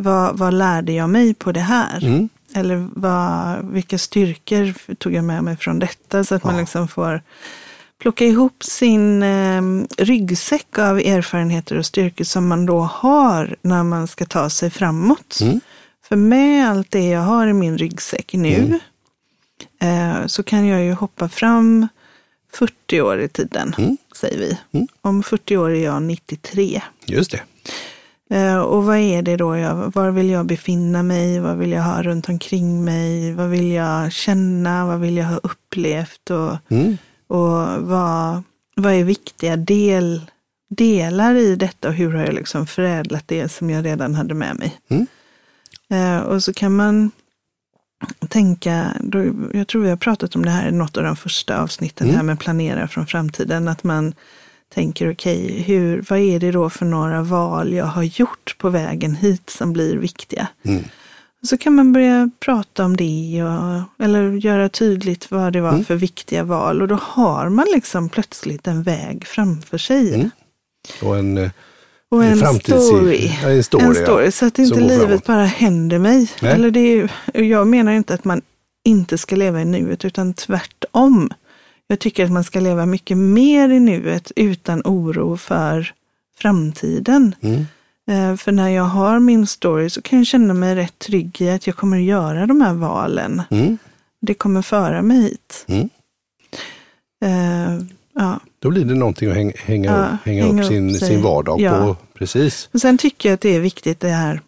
vad, 0.00 0.38
vad 0.38 0.54
lärde 0.54 0.92
jag 0.92 1.10
mig 1.10 1.34
på 1.34 1.52
det 1.52 1.60
här? 1.60 2.04
mm, 2.04 2.28
Eller 2.54 2.88
vad, 2.94 3.64
vilka 3.72 3.98
styrkor 3.98 4.94
tog 4.94 5.14
jag 5.14 5.24
med 5.24 5.44
mig 5.44 5.56
från 5.56 5.78
detta? 5.78 6.24
Så 6.24 6.34
att 6.34 6.44
man 6.44 6.56
liksom 6.56 6.88
får 6.88 7.22
plocka 8.00 8.24
ihop 8.24 8.64
sin 8.64 9.22
eh, 9.22 9.62
ryggsäck 9.98 10.78
av 10.78 10.98
erfarenheter 10.98 11.78
och 11.78 11.86
styrkor 11.86 12.24
som 12.24 12.48
man 12.48 12.66
då 12.66 12.80
har 12.80 13.56
när 13.62 13.82
man 13.82 14.08
ska 14.08 14.26
ta 14.26 14.50
sig 14.50 14.70
framåt. 14.70 15.38
Mm. 15.42 15.60
För 16.08 16.16
med 16.16 16.70
allt 16.70 16.90
det 16.90 17.08
jag 17.08 17.20
har 17.20 17.46
i 17.46 17.52
min 17.52 17.78
ryggsäck 17.78 18.32
nu 18.32 18.80
eh, 19.80 20.26
så 20.26 20.42
kan 20.42 20.66
jag 20.66 20.84
ju 20.84 20.92
hoppa 20.92 21.28
fram 21.28 21.88
40 22.54 23.00
år 23.00 23.20
i 23.20 23.28
tiden, 23.28 23.74
säger 24.16 24.38
vi. 24.38 24.58
Om 25.00 25.22
40 25.22 25.56
år 25.56 25.70
är 25.70 25.84
jag 25.84 26.02
93. 26.02 26.82
Just 27.06 27.30
det. 27.30 27.40
Eh, 28.30 28.58
och 28.58 28.84
vad 28.84 28.96
är 28.96 29.22
det 29.22 29.36
då? 29.36 29.56
Jag, 29.56 29.92
var 29.94 30.10
vill 30.10 30.30
jag 30.30 30.46
befinna 30.46 31.02
mig? 31.02 31.40
Vad 31.40 31.56
vill 31.56 31.72
jag 31.72 31.82
ha 31.82 32.02
runt 32.02 32.28
omkring 32.28 32.84
mig? 32.84 33.32
Vad 33.34 33.48
vill 33.48 33.72
jag 33.72 34.12
känna? 34.12 34.86
Vad 34.86 35.00
vill 35.00 35.16
jag 35.16 35.26
ha 35.26 35.36
upplevt? 35.36 36.30
Och, 36.30 36.56
Mm. 36.68 36.96
och 37.26 37.82
vad, 37.88 38.42
vad 38.76 38.92
är 38.92 39.04
viktiga 39.04 39.56
del, 39.56 40.20
delar 40.70 41.34
i 41.34 41.56
detta? 41.56 41.88
Och 41.88 41.94
hur 41.94 42.12
har 42.14 42.24
jag 42.24 42.34
liksom 42.34 42.66
förädlat 42.66 43.24
det 43.28 43.48
som 43.48 43.70
jag 43.70 43.84
redan 43.84 44.14
hade 44.14 44.34
med 44.34 44.56
mig? 44.56 44.78
Mm. 44.88 45.06
Eh, 45.90 46.22
och 46.22 46.42
så 46.42 46.52
kan 46.52 46.76
man 46.76 47.10
tänka, 48.28 48.92
då, 49.00 49.24
jag 49.52 49.68
tror 49.68 49.82
vi 49.82 49.88
har 49.90 49.96
pratat 49.96 50.36
om 50.36 50.44
det 50.44 50.50
här 50.50 50.68
i 50.68 50.72
något 50.72 50.96
av 50.96 51.02
de 51.04 51.16
första 51.16 51.62
avsnitten, 51.62 52.06
Mm. 52.06 52.16
här 52.16 52.22
med 52.24 52.40
planera 52.40 52.88
från 52.88 53.06
framtiden, 53.06 53.68
att 53.68 53.84
man 53.84 54.14
tänker 54.74 55.12
okej, 55.12 55.62
hur, 55.66 56.04
vad 56.08 56.18
är 56.18 56.40
det 56.40 56.50
då 56.50 56.70
för 56.70 56.84
några 56.86 57.22
val 57.22 57.72
jag 57.72 57.84
har 57.86 58.02
gjort 58.02 58.54
på 58.58 58.70
vägen 58.70 59.14
hit 59.14 59.50
som 59.50 59.72
blir 59.72 59.96
viktiga? 59.96 60.48
Mm. 60.64 60.84
Så 61.42 61.58
kan 61.58 61.74
man 61.74 61.92
börja 61.92 62.30
prata 62.40 62.84
om 62.84 62.96
det 62.96 63.42
och, 63.42 64.04
eller 64.04 64.30
göra 64.32 64.68
tydligt 64.68 65.30
vad 65.30 65.52
det 65.52 65.60
var 65.60 65.72
Mm. 65.72 65.84
för 65.84 65.94
viktiga 65.94 66.44
val 66.44 66.82
och 66.82 66.88
då 66.88 66.98
har 67.02 67.48
man 67.48 67.66
liksom 67.74 68.08
plötsligt 68.08 68.66
en 68.66 68.82
väg 68.82 69.26
framför 69.26 69.78
sig. 69.78 70.14
Mm. 70.14 70.30
Och 71.02 71.18
en, 71.18 71.38
eh, 71.38 71.50
Och 72.10 72.24
en 72.24 72.38
framtids- 72.38 72.80
story. 72.86 73.30
Ja, 73.42 73.48
en 73.50 73.64
story, 73.64 73.84
en 73.84 73.94
ja. 73.94 74.02
story 74.02 74.30
så 74.30 74.46
att 74.46 74.58
inte 74.58 74.80
livet 74.80 75.00
framåt. 75.06 75.26
bara 75.26 75.44
händer 75.44 75.98
mig. 75.98 76.30
Nej. 76.42 76.52
Eller 76.52 76.70
det 76.70 76.80
är, 76.80 77.10
jag 77.42 77.66
menar 77.66 77.92
inte 77.92 78.14
att 78.14 78.24
man 78.24 78.42
inte 78.84 79.18
ska 79.18 79.36
leva 79.36 79.60
i 79.60 79.64
nuet 79.64 80.04
utan 80.04 80.34
tvärtom. 80.34 81.30
Jag 81.90 81.98
tycker 81.98 82.24
att 82.24 82.32
man 82.32 82.44
ska 82.44 82.60
leva 82.60 82.86
mycket 82.86 83.16
mer 83.16 83.68
i 83.68 83.80
nuet 83.80 84.32
utan 84.36 84.82
oro 84.84 85.36
för 85.36 85.92
framtiden. 86.38 87.34
Mm. 87.40 87.66
Eh, 88.10 88.36
För 88.36 88.52
när 88.52 88.68
jag 88.68 88.82
har 88.84 89.18
min 89.18 89.46
story 89.46 89.90
så 89.90 90.02
kan 90.02 90.18
jag 90.18 90.26
känna 90.26 90.54
mig 90.54 90.74
rätt 90.74 90.98
trygg 90.98 91.40
i 91.40 91.50
att 91.50 91.66
jag 91.66 91.76
kommer 91.76 91.96
göra 91.98 92.46
de 92.46 92.60
här 92.60 92.74
valen. 92.74 93.42
Mm. 93.50 93.78
Det 94.20 94.34
kommer 94.34 94.62
föra 94.62 95.02
mig 95.02 95.22
hit. 95.22 95.64
Mm. 95.68 95.88
Eh, 97.24 97.84
ja. 98.14 98.40
Då 98.58 98.70
blir 98.70 98.84
det 98.84 98.94
någonting 98.94 99.28
att 99.30 99.34
hänga, 99.36 99.52
hänga, 99.56 99.90
Ja, 99.90 100.04
upp, 100.06 100.20
hänga, 100.24 100.46
upp 100.62 100.66
sin, 100.68 100.90
upp 100.90 100.98
sig. 100.98 101.08
sin 101.08 101.22
vardag 101.22 101.60
Ja. 101.60 101.78
på. 101.78 101.96
Precis. 102.18 102.68
Och 102.72 102.80
sen 102.80 102.98
tycker 102.98 103.28
jag 103.28 103.34
att 103.34 103.40
det 103.40 103.56
är 103.56 103.60
viktigt 103.60 104.00
det 104.00 104.08
här 104.08 104.40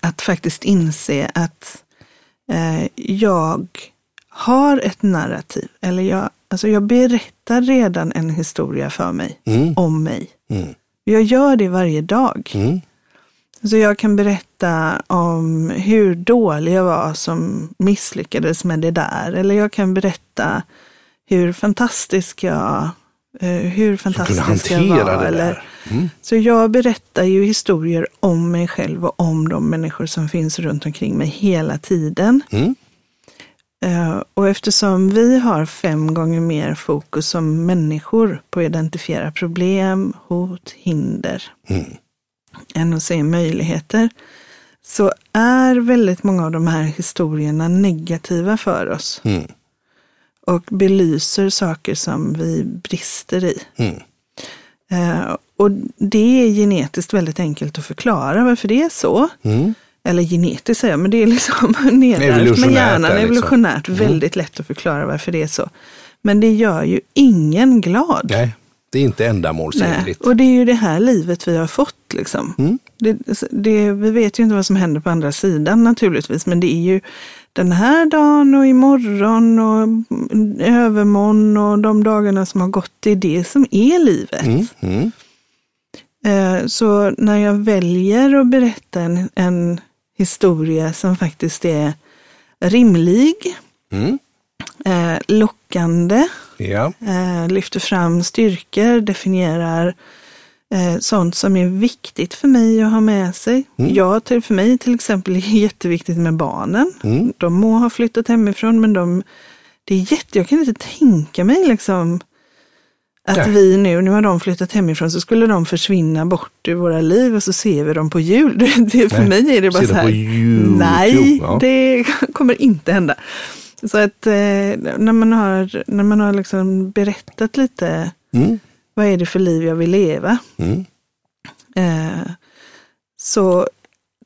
att 0.00 0.22
faktiskt 0.22 0.64
inse 0.64 1.30
att 1.34 1.82
eh, 2.52 2.86
jag 2.94 3.66
har 4.30 4.78
ett 4.78 5.02
narrativ. 5.02 5.68
Eller 5.80 6.02
jag, 6.02 6.30
alltså 6.48 6.68
jag 6.68 6.82
berättar 6.82 7.62
redan 7.62 8.12
en 8.12 8.30
historia 8.30 8.90
för 8.90 9.12
mig, 9.12 9.40
Mm. 9.44 9.74
om 9.76 10.02
mig. 10.02 10.28
Mm. 10.50 10.68
Jag 11.04 11.22
gör 11.22 11.56
det 11.56 11.68
varje 11.68 12.00
dag. 12.00 12.50
Mm. 12.54 12.80
Så 13.62 13.76
jag 13.76 13.98
kan 13.98 14.16
berätta 14.16 15.02
om 15.06 15.70
hur 15.70 16.14
dålig 16.14 16.72
jag 16.72 16.84
var 16.84 17.14
som 17.14 17.68
misslyckades 17.78 18.64
med 18.64 18.78
det 18.80 18.90
där. 18.90 19.32
Eller 19.32 19.54
jag 19.54 19.72
kan 19.72 19.94
berätta 19.94 20.62
hur 21.26 21.52
fantastisk 21.52 22.44
jag, 22.44 22.88
eh, 23.40 23.48
hur 23.50 23.96
fantastisk 23.96 24.40
jag 24.40 24.44
hantera 24.44 25.16
var. 25.16 25.24
Eller. 25.24 25.62
Mm. 25.90 26.10
så 26.22 26.36
jag 26.36 26.70
berättar 26.70 27.24
ju 27.24 27.44
historier 27.44 28.06
om 28.20 28.50
mig 28.50 28.68
själv 28.68 29.04
och 29.04 29.20
om 29.20 29.48
de 29.48 29.70
människor 29.70 30.06
som 30.06 30.28
finns 30.28 30.58
runt 30.58 30.86
omkring 30.86 31.18
mig 31.18 31.26
hela 31.28 31.78
tiden. 31.78 32.42
Mm. 32.50 32.74
Eh, 33.84 34.22
Och 34.34 34.48
eftersom 34.48 35.08
vi 35.10 35.38
har 35.38 35.66
fem 35.66 36.14
gånger 36.14 36.40
mer 36.40 36.74
fokus 36.74 37.28
som 37.28 37.66
människor 37.66 38.42
på 38.50 38.60
att 38.60 38.66
identifiera 38.66 39.32
problem, 39.32 40.12
hot, 40.26 40.70
hinder 40.76 41.42
Mm. 41.68 41.84
än 42.74 42.92
att 42.94 43.02
se 43.02 43.22
möjligheter, 43.22 44.08
så 44.84 45.12
är 45.32 45.76
väldigt 45.76 46.22
många 46.22 46.44
av 46.44 46.50
de 46.50 46.66
här 46.66 46.82
historierna 46.82 47.68
negativa 47.68 48.56
för 48.56 48.88
oss 48.90 49.20
Mm. 49.24 49.44
och 50.46 50.62
belyser 50.70 51.50
saker 51.50 51.94
som 51.94 52.32
vi 52.32 52.64
brister 52.64 53.44
i. 53.44 53.58
Mm. 53.76 53.94
Eh, 54.90 55.36
Och 55.56 55.70
det 55.96 56.42
är 56.42 56.54
genetiskt 56.54 57.14
väldigt 57.14 57.40
enkelt 57.40 57.78
att 57.78 57.84
förklara 57.86 58.44
varför 58.44 58.68
det 58.68 58.82
är 58.82 58.88
så. 58.88 59.28
Mm. 59.42 59.74
Eller 60.04 60.22
genetiskt 60.22 60.80
säger 60.80 60.92
jag, 60.92 61.00
men 61.00 61.10
det 61.10 61.22
är 61.22 61.26
liksom 61.26 61.74
nedärvt 61.92 62.58
med 62.58 62.72
hjärnan. 62.72 63.02
liksom. 63.02 63.18
Evolutionärt, 63.24 63.88
väldigt 63.88 64.36
lätt 64.36 64.60
att 64.60 64.66
förklara 64.66 65.06
varför 65.06 65.32
det 65.32 65.42
är 65.42 65.46
så. 65.46 65.68
Men 66.22 66.40
det 66.40 66.52
gör 66.52 66.84
ju 66.84 67.00
ingen 67.14 67.80
glad. 67.80 68.26
Nej, 68.30 68.54
det 68.92 68.98
är 68.98 69.02
inte 69.02 69.22
Nej. 69.22 69.30
ändamålsenligt. 69.30 70.20
Och 70.20 70.36
det 70.36 70.44
är 70.44 70.52
ju 70.52 70.64
det 70.64 70.72
här 70.74 71.00
livet 71.00 71.48
vi 71.48 71.56
har 71.56 71.66
fått. 71.66 71.94
Liksom. 72.14 72.54
Mm. 72.58 72.78
Det, 72.98 73.16
det, 73.50 73.92
vi 73.92 74.10
vet 74.10 74.38
ju 74.38 74.42
inte 74.44 74.54
vad 74.56 74.66
som 74.66 74.76
händer 74.76 75.00
på 75.00 75.10
andra 75.10 75.32
sidan 75.32 75.84
naturligtvis, 75.84 76.46
men 76.46 76.60
det 76.60 76.74
är 76.74 76.80
ju 76.80 77.00
den 77.52 77.72
här 77.72 78.06
dagen 78.06 78.54
och 78.54 78.66
imorgon 78.66 79.58
och 79.58 79.88
övermorgon 80.60 81.56
och 81.56 81.78
de 81.78 82.04
dagarna 82.04 82.46
som 82.46 82.60
har 82.60 82.68
gått, 82.68 82.90
det 83.00 83.10
är 83.10 83.16
det 83.16 83.44
som 83.48 83.66
är 83.70 84.04
livet. 84.04 84.42
Mm. 84.46 84.66
Mm. 84.80 85.12
Eh, 86.26 86.66
Så 86.66 87.10
när 87.18 87.36
jag 87.38 87.54
väljer 87.54 88.34
att 88.40 88.46
berätta 88.46 89.00
en, 89.00 89.28
en 89.34 89.80
historia 90.20 90.92
som 90.92 91.16
faktiskt 91.16 91.64
är 91.64 91.92
rimlig, 92.64 93.34
Mm. 93.92 94.18
eh, 94.84 95.18
lockande, 95.28 96.28
Ja. 96.56 96.92
eh, 97.00 97.48
lyfter 97.48 97.80
fram 97.80 98.22
styrkor, 98.22 99.00
definierar 99.00 99.94
eh, 100.74 100.98
sånt 101.00 101.34
som 101.34 101.56
är 101.56 101.66
viktigt 101.66 102.34
för 102.34 102.48
mig 102.48 102.82
att 102.82 102.90
ha 102.92 103.00
med 103.00 103.36
sig. 103.36 103.64
Mm. 103.78 103.94
Jag, 103.94 104.24
till, 104.24 104.42
för 104.42 104.54
mig 104.54 104.78
till 104.78 104.94
exempel 104.94 105.36
är 105.36 105.40
det 105.40 105.46
jätteviktigt 105.58 106.18
med 106.18 106.34
barnen. 106.36 106.92
Mm. 107.04 107.32
De 107.38 107.54
må 107.54 107.72
ha 107.78 107.90
flyttat 107.90 108.28
hemifrån 108.28 108.80
men 108.80 108.92
de, 108.92 109.22
det 109.84 109.94
är 109.94 110.12
jätte, 110.12 110.38
jag 110.38 110.48
kan 110.48 110.58
inte 110.58 110.86
tänka 110.98 111.44
mig 111.44 111.68
liksom 111.68 112.20
att 113.30 113.46
vi 113.46 113.76
nu, 113.76 114.02
nu 114.02 114.10
har 114.10 114.22
de 114.22 114.40
flyttat 114.40 114.72
hemifrån, 114.72 115.10
så 115.10 115.20
skulle 115.20 115.46
de 115.46 115.66
försvinna 115.66 116.26
bort 116.26 116.68
ur 116.68 116.74
våra 116.74 117.00
liv 117.00 117.34
och 117.36 117.42
så 117.42 117.52
ser 117.52 117.84
vi 117.84 117.92
dem 117.94 118.10
på 118.10 118.20
jul. 118.20 118.58
Det, 118.92 119.08
för 119.08 119.18
Nej, 119.18 119.28
mig 119.28 119.56
är 119.56 119.62
det 119.62 119.70
bara 119.70 119.80
ser 119.80 119.86
så 119.86 119.94
här, 119.94 120.78
nej, 120.78 121.38
ja. 121.38 121.58
det 121.60 122.04
kommer 122.32 122.62
inte 122.62 122.92
hända. 122.92 123.14
Så 123.82 123.98
att 123.98 124.26
eh, 124.26 124.32
när 124.32 125.12
man 125.12 125.32
har, 125.32 125.82
när 125.86 126.04
man 126.04 126.20
har 126.20 126.32
liksom 126.32 126.90
berättat 126.90 127.56
lite, 127.56 128.10
Mm. 128.32 128.58
vad 128.94 129.06
är 129.06 129.16
det 129.16 129.26
för 129.26 129.38
liv 129.38 129.64
jag 129.64 129.74
vill 129.74 129.90
leva? 129.90 130.38
Mm. 130.56 130.84
Eh, 131.76 132.30
så 133.20 133.68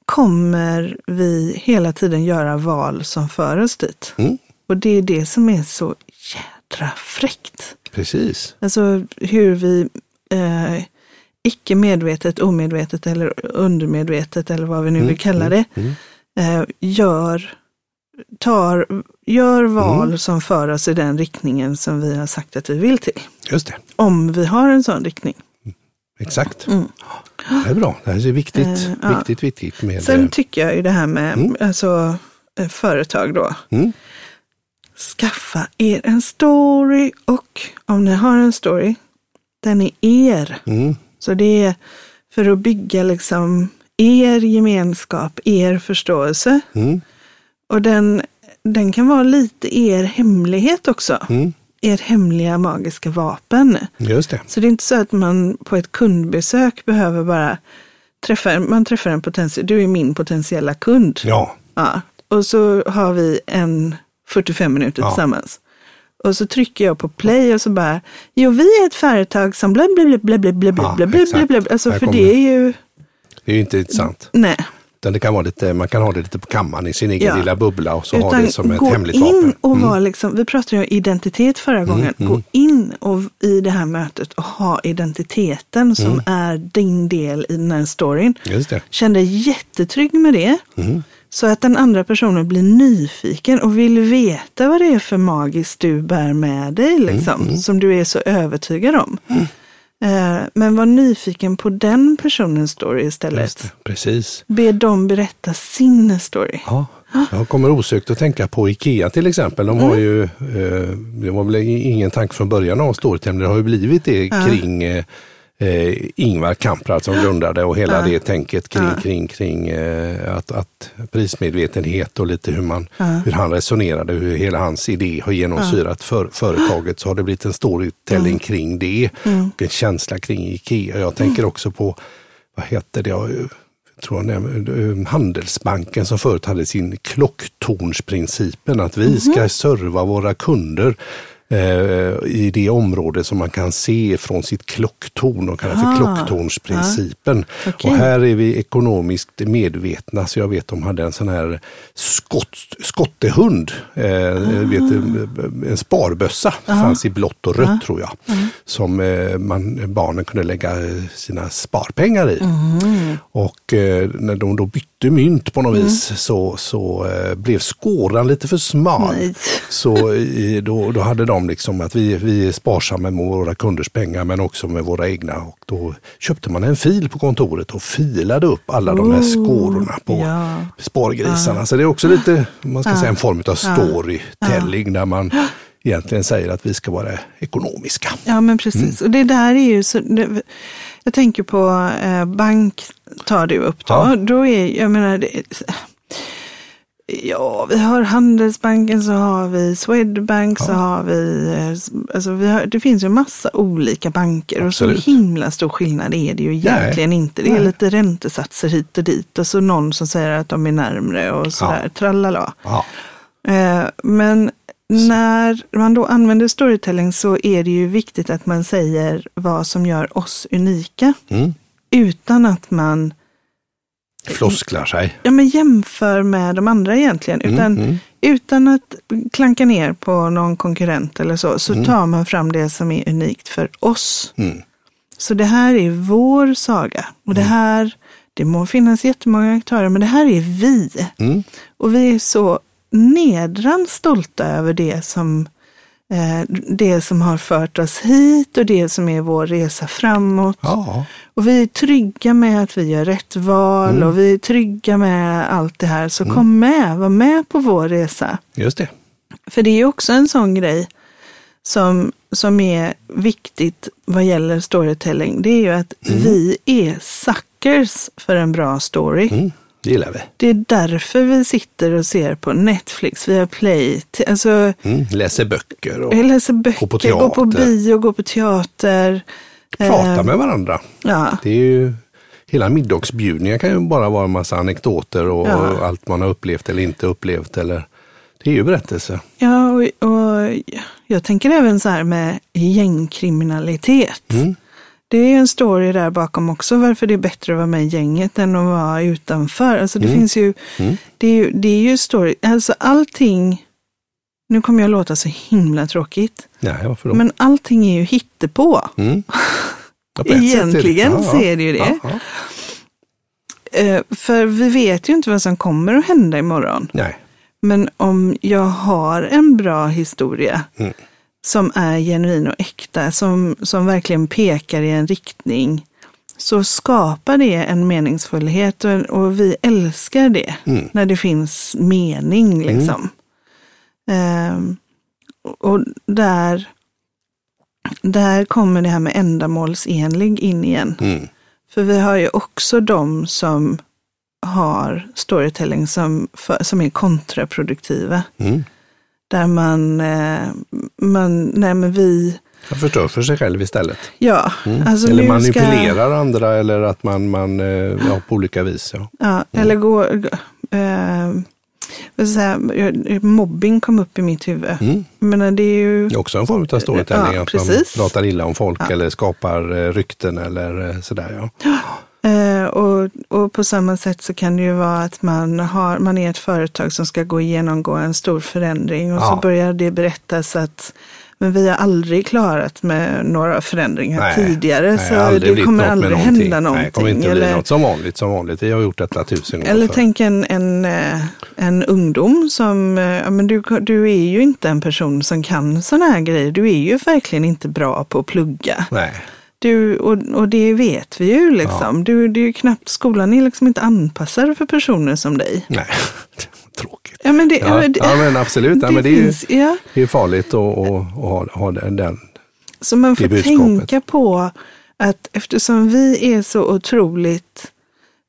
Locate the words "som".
3.05-3.29, 5.27-5.49, 20.19-20.41, 21.77-22.01, 69.57-69.73, 78.53-78.71, 85.97-86.07, 97.57-97.81, 117.05-117.15, 136.07-136.19, 143.25-143.39, 158.65-159.01, 209.93-210.07, 219.67-219.87, 232.71-232.93, 245.05-245.49, 247.01-247.23, 248.89-249.09, 261.63-262.13, 262.33-262.61, 315.43-315.57, 321.45-321.73, 323.13-323.57, 323.63-323.87, 343.27-343.79, 345.87-346.29, 346.65-346.81, 376.93-377.07, 387.67-387.83, 388.17-388.31, 392.51-392.99, 395.23-395.43, 405.17-405.39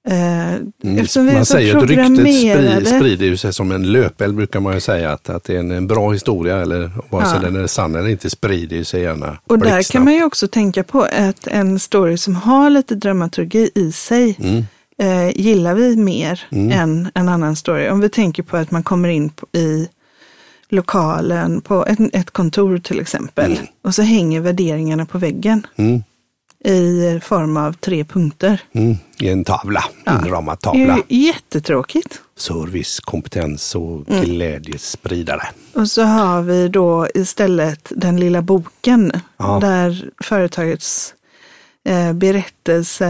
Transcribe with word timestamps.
Eh, 0.08 0.54
mm. 0.84 1.06
man 1.34 1.46
säger 1.46 1.78
att 1.78 1.84
ryktet 1.84 2.88
sprider, 2.88 3.36
sig 3.36 3.54
som 3.54 3.72
en 3.72 3.92
löpeld 3.92 4.36
brukar 4.36 4.60
man 4.60 4.74
ju 4.74 4.80
säga. 4.80 5.12
Att, 5.12 5.30
att 5.30 5.44
det 5.44 5.56
är 5.56 5.60
en, 5.60 5.88
bra 5.88 6.12
historia 6.12 6.58
eller 6.58 6.92
vare 7.10 7.26
sig 7.26 7.40
ja. 7.42 7.50
den 7.50 7.64
är 7.64 7.68
sann 7.68 7.96
eller 7.96 8.10
inte 8.10 8.30
sprider 8.30 8.84
sig 8.84 9.02
gärna. 9.02 9.38
Och 9.48 9.60
där 9.60 9.92
kan 9.92 10.04
man 10.04 10.14
ju 10.14 10.24
också 10.24 10.48
tänka 10.48 10.84
på 10.84 11.02
att 11.02 11.48
en 11.48 11.80
story 11.80 12.18
som 12.18 12.36
har 12.36 12.70
lite 12.70 12.96
dramaturgi 12.96 13.72
i 13.76 13.92
sig 13.92 14.38
mm. 14.40 14.66
eh, 14.98 15.38
gillar 15.42 15.74
vi 15.74 15.96
mer 15.96 16.44
mm. 16.52 16.72
än 16.72 17.12
en 17.14 17.30
annan 17.30 17.56
story. 17.56 17.90
Om 17.90 18.00
vi 18.00 18.10
tänker 18.10 18.44
på 18.44 18.58
att 18.58 18.72
man 18.72 18.84
kommer 18.84 19.10
in 19.10 19.32
i 19.52 19.88
lokalen 20.70 21.62
på 21.62 21.86
ett, 21.86 22.00
ett 22.14 22.32
kontor 22.32 22.78
till 22.78 23.00
exempel 23.00 23.52
mm. 23.52 23.66
och 23.84 23.96
så 23.96 24.02
hänger 24.02 24.42
värderingarna 24.42 25.06
på 25.06 25.18
väggen. 25.18 25.68
I 26.66 27.20
form 27.24 27.58
av 27.58 27.74
tre 27.74 28.04
punkter. 28.04 28.62
Mm, 28.74 28.98
I 29.20 29.30
en 29.30 29.44
tavla, 29.44 29.84
ja. 30.04 30.20
inramad 30.20 30.60
tavla. 30.60 31.00
Jättetråkigt. 31.08 32.22
Service, 32.38 33.00
kompetens 33.00 33.76
och 33.76 34.10
mm. 34.10 34.24
glädjespridare. 34.24 35.44
Och 35.74 35.88
så 35.88 36.04
har 36.04 36.42
vi 36.42 36.68
då 36.68 37.08
istället 37.14 37.92
den 37.96 38.20
lilla 38.20 38.42
boken 38.42 39.12
ja. 39.38 39.60
där 39.62 40.10
företagets 40.24 41.14
eh, 41.86 42.14
berättelse 42.14 43.10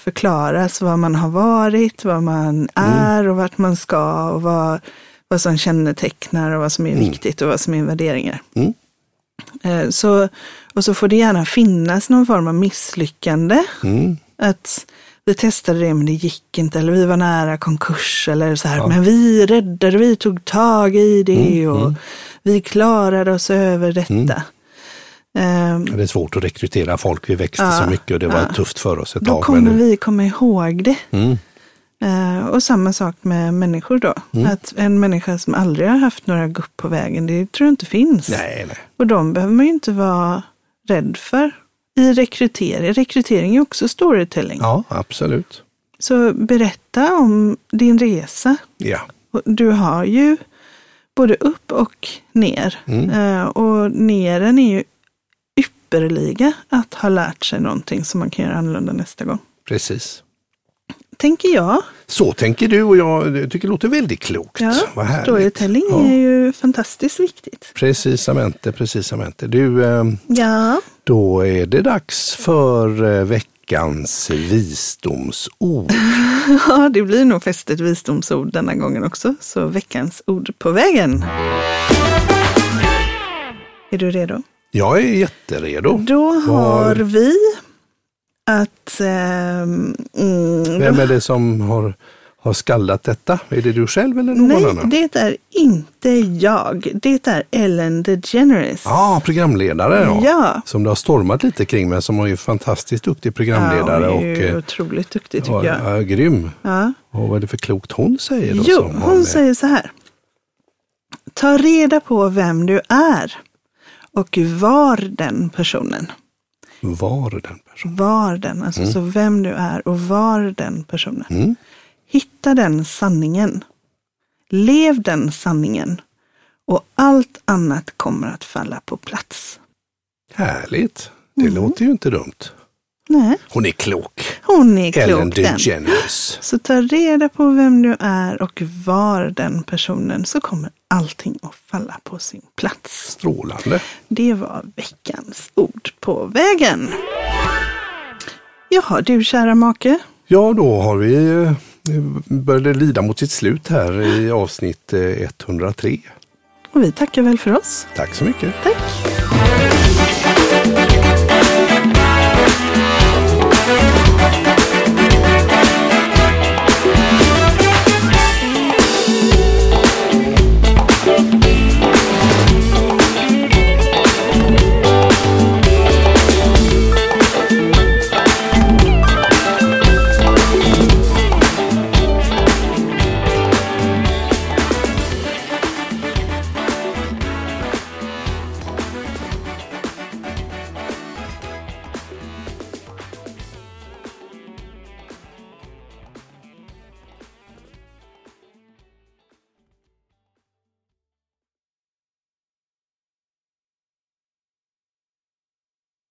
förklaras 0.00 0.80
vad 0.80 0.98
man 0.98 1.14
har 1.14 1.28
varit, 1.28 2.04
vad 2.04 2.22
man 2.22 2.48
mm. 2.48 2.68
är 2.74 3.20
mm. 3.20 3.30
och 3.30 3.36
vart 3.36 3.58
man 3.58 3.76
ska 3.76 4.30
och 4.30 4.42
vad, 4.42 4.80
vad 5.28 5.40
som 5.40 5.58
kännetecknar 5.58 6.50
och 6.50 6.60
vad 6.60 6.72
som 6.72 6.86
är 6.86 6.92
mm. 6.92 7.04
viktigt 7.04 7.42
och 7.42 7.48
vad 7.48 7.60
som 7.60 7.74
är 7.74 7.82
värderingar. 7.82 8.42
Mm. 8.54 8.74
Eh, 9.62 9.90
så, 9.90 10.28
och 10.74 10.84
så 10.84 10.94
får 10.94 11.08
det 11.08 11.16
gärna 11.16 11.44
finnas 11.44 12.10
någon 12.10 12.26
form 12.26 12.48
av 12.48 12.54
misslyckande. 12.54 13.64
Mm. 13.82 14.16
Att 14.38 14.86
vi 15.26 15.34
testade 15.34 15.78
det 15.78 15.94
men 15.94 16.06
det 16.06 16.12
gick 16.12 16.58
inte 16.58 16.78
eller 16.78 16.92
vi 16.92 17.04
var 17.04 17.16
nära 17.16 17.58
konkurs 17.58 18.28
eller 18.28 18.56
så 18.56 18.68
här. 18.68 18.76
Ja. 18.76 18.86
Men 18.86 19.02
vi 19.02 19.46
räddade, 19.46 19.98
vi 19.98 20.16
tog 20.16 20.44
tag 20.44 20.96
i 20.96 21.22
det 21.22 21.62
mm, 21.62 21.70
och 21.70 21.80
mm. 21.80 21.94
vi 22.42 22.60
klarade 22.60 23.32
oss 23.32 23.50
över 23.50 23.92
detta. 23.92 24.42
Um, 25.38 25.84
det 25.84 26.02
är 26.02 26.06
svårt 26.06 26.36
att 26.36 26.44
rekrytera 26.44 26.98
folk, 26.98 27.30
vi 27.30 27.34
växte 27.34 27.64
ja, 27.64 27.72
så 27.72 27.90
mycket 27.90 28.10
och 28.10 28.18
det 28.20 28.26
var 28.26 28.40
ja. 28.40 28.54
tufft 28.54 28.78
för 28.78 28.98
oss 28.98 29.16
ett 29.16 29.22
Då 29.22 29.30
tag. 29.30 29.40
Då 29.40 29.42
kommer 29.42 29.70
vi 29.70 29.96
komma 29.96 30.24
ihåg 30.24 30.84
det. 30.84 30.96
Uh, 32.04 32.46
och 32.46 32.62
samma 32.62 32.92
sak 32.92 33.16
med 33.20 33.54
människor 33.54 33.98
då. 33.98 34.14
Mm. 34.32 34.52
Att 34.52 34.74
en 34.76 35.00
människa 35.00 35.38
som 35.38 35.54
aldrig 35.54 35.88
har 35.88 35.96
haft 35.96 36.26
några 36.26 36.48
gupp 36.48 36.76
på 36.76 36.88
vägen, 36.88 37.26
det 37.26 37.52
tror 37.52 37.66
jag 37.66 37.72
inte 37.72 37.86
finns. 37.86 38.28
Nej, 38.28 38.64
nej. 38.68 38.76
Och 38.96 39.06
de 39.06 39.32
behöver 39.32 39.54
man 39.54 39.66
ju 39.66 39.72
inte 39.72 39.92
vara 39.92 40.42
rädd 40.88 41.16
för. 41.16 41.50
I 41.96 42.12
rekrytering, 42.12 42.92
rekrytering 42.92 43.56
är 43.56 43.60
också 43.60 43.88
storytelling. 43.88 44.58
Ja, 44.60 44.84
absolut. 44.88 45.62
Så 45.98 46.32
berätta 46.32 47.16
om 47.16 47.56
din 47.70 47.98
resa. 47.98 48.56
Ja. 48.76 49.00
Du 49.44 49.68
har 49.68 50.04
ju 50.04 50.36
både 51.14 51.34
upp 51.34 51.72
och 51.72 52.08
ner. 52.32 52.78
Mm. 52.86 53.10
Uh, 53.10 53.46
och 53.46 53.90
neren 53.90 54.58
är 54.58 54.70
ju 54.70 54.84
ypperliga 55.60 56.52
att 56.68 56.94
ha 56.94 57.08
lärt 57.08 57.44
sig 57.44 57.60
någonting 57.60 58.04
som 58.04 58.20
man 58.20 58.30
kan 58.30 58.44
göra 58.44 58.56
annorlunda 58.56 58.92
nästa 58.92 59.24
gång. 59.24 59.38
Precis 59.68 60.23
tänker 61.16 61.54
jag. 61.54 61.82
Så 62.06 62.32
tänker 62.32 62.68
du 62.68 62.82
och 62.82 62.96
jag 62.96 63.50
tycker 63.50 63.68
det 63.68 63.72
låter 63.72 63.88
väldigt 63.88 64.20
klokt. 64.20 64.60
Ja, 64.60 64.74
Vad 64.94 65.22
storytelling 65.22 65.84
ja. 65.90 66.04
är 66.04 66.14
ju 66.14 66.52
fantastiskt 66.52 67.20
viktigt. 67.20 67.72
Precisamente, 67.74 68.72
precisamente. 68.72 69.46
Du, 69.46 69.84
eh, 69.84 70.04
ja. 70.26 70.80
då 71.04 71.46
är 71.46 71.66
det 71.66 71.82
dags 71.82 72.34
för 72.34 73.18
eh, 73.18 73.24
veckans 73.24 74.30
visdomsord. 74.30 75.92
ja, 76.68 76.88
det 76.88 77.02
blir 77.02 77.24
nog 77.24 77.42
fästet 77.42 77.80
visdomsord 77.80 78.52
denna 78.52 78.74
gången 78.74 79.04
också. 79.04 79.34
Så 79.40 79.66
veckans 79.66 80.22
ord 80.26 80.50
på 80.58 80.70
vägen. 80.70 81.24
Är 83.90 83.98
du 83.98 84.10
redo? 84.10 84.42
Jag 84.70 84.98
är 84.98 85.14
jätteredo. 85.14 85.98
Då 85.98 86.32
har 86.32 86.94
vi 86.94 87.34
att... 88.46 89.00
Eh, 89.00 89.62
mm, 89.62 89.94
Vem 90.78 90.98
är 90.98 91.06
det 91.06 91.20
som 91.20 91.60
har, 91.60 91.94
har 92.40 92.52
skallat 92.52 93.02
detta? 93.02 93.38
Är 93.48 93.62
det 93.62 93.72
du 93.72 93.86
själv 93.86 94.18
eller 94.18 94.34
någon 94.34 94.48
nej, 94.48 94.64
annan? 94.64 94.88
Nej, 94.88 95.08
det 95.12 95.20
är 95.20 95.36
inte 95.50 96.10
jag. 96.10 96.90
Det 96.94 97.26
är 97.26 97.44
Ellen 97.50 98.02
DeGeneres. 98.02 98.82
Ja, 98.84 99.16
ah, 99.16 99.20
programledare 99.20 100.00
ja. 100.04 100.20
ja. 100.24 100.62
Som 100.64 100.82
det 100.82 100.90
har 100.90 100.94
stormat 100.94 101.42
lite 101.42 101.64
kring, 101.64 101.88
men 101.88 102.02
som 102.02 102.20
är 102.20 102.26
ju 102.26 102.36
fantastiskt 102.36 103.04
duktig 103.04 103.34
programledare. 103.34 104.04
Ja, 104.04 104.10
hon 104.10 104.24
är 104.24 104.36
ju 104.36 104.52
och, 104.52 104.58
otroligt 104.58 105.10
duktig 105.10 105.44
tycker 105.44 105.64
jag. 105.64 105.80
Ja, 105.84 106.00
grym. 106.00 106.50
Ja. 106.62 106.92
Och 107.10 107.28
vad 107.28 107.36
är 107.36 107.40
det 107.40 107.46
för 107.46 107.56
klokt 107.56 107.92
hon 107.92 108.18
säger? 108.18 108.54
Då, 108.54 108.62
jo, 108.66 108.92
hon 109.02 109.24
säger 109.24 109.54
så 109.54 109.66
här. 109.66 109.90
Ta 111.34 111.56
reda 111.56 112.00
på 112.00 112.28
vem 112.28 112.66
du 112.66 112.80
är 112.88 113.36
och 114.12 114.38
var 114.38 114.96
den 114.96 115.50
personen. 115.50 116.06
Var 116.84 117.30
den 117.30 117.58
personen. 117.70 117.96
Var 117.96 118.36
den, 118.36 118.62
alltså 118.62 118.80
mm. 118.80 118.92
så 118.92 119.00
vem 119.00 119.42
du 119.42 119.50
är 119.50 119.88
och 119.88 120.00
var 120.00 120.54
den 120.56 120.84
personen. 120.84 121.26
Mm. 121.30 121.56
Hitta 122.06 122.54
den 122.54 122.84
sanningen. 122.84 123.64
Lev 124.50 125.02
den 125.02 125.32
sanningen. 125.32 126.00
Och 126.66 126.84
allt 126.94 127.42
annat 127.44 127.94
kommer 127.96 128.28
att 128.28 128.44
falla 128.44 128.80
på 128.84 128.96
plats. 128.96 129.60
Härligt. 130.34 131.10
Det 131.34 131.42
mm. 131.42 131.54
låter 131.54 131.84
ju 131.84 131.90
inte 131.90 132.10
dumt. 132.10 132.44
Nej. 133.08 133.36
Hon 133.48 133.66
är 133.66 133.70
klok. 133.70 134.20
Hon 134.42 134.78
är 134.78 134.92
klok 134.92 135.04
Ellen 135.04 135.30
DeGeneres. 135.30 136.38
Så 136.40 136.58
ta 136.58 136.74
reda 136.80 137.28
på 137.28 137.50
vem 137.50 137.82
du 137.82 137.96
är 138.00 138.42
och 138.42 138.62
var 138.86 139.32
den 139.36 139.62
personen 139.62 140.24
så 140.24 140.40
kommer 140.40 140.70
allting 140.90 141.38
att 141.42 141.54
falla 141.70 142.00
på 142.02 142.18
sin 142.18 142.42
plats. 142.56 143.10
Strålande. 143.10 143.80
Det 144.08 144.34
var 144.34 144.62
veckans 144.76 145.50
ord 145.54 145.90
på 146.00 146.26
vägen. 146.26 146.88
Jaha, 148.68 149.00
du 149.00 149.24
kära 149.24 149.54
make. 149.54 149.98
Ja, 150.26 150.52
då 150.52 150.80
har 150.80 150.96
vi 150.96 151.14
eh, 151.14 151.52
börjat 152.26 152.76
lida 152.76 153.02
mot 153.02 153.18
sitt 153.18 153.30
slut 153.30 153.68
här 153.68 154.02
i 154.02 154.30
avsnitt 154.30 154.92
103. 154.92 155.88
Eh, 155.88 155.98
och 156.72 156.82
vi 156.82 156.92
tackar 156.92 157.22
väl 157.22 157.38
för 157.38 157.56
oss. 157.58 157.86
Tack 157.96 158.14
så 158.14 158.24
mycket. 158.24 158.54
Tack. 158.62 158.76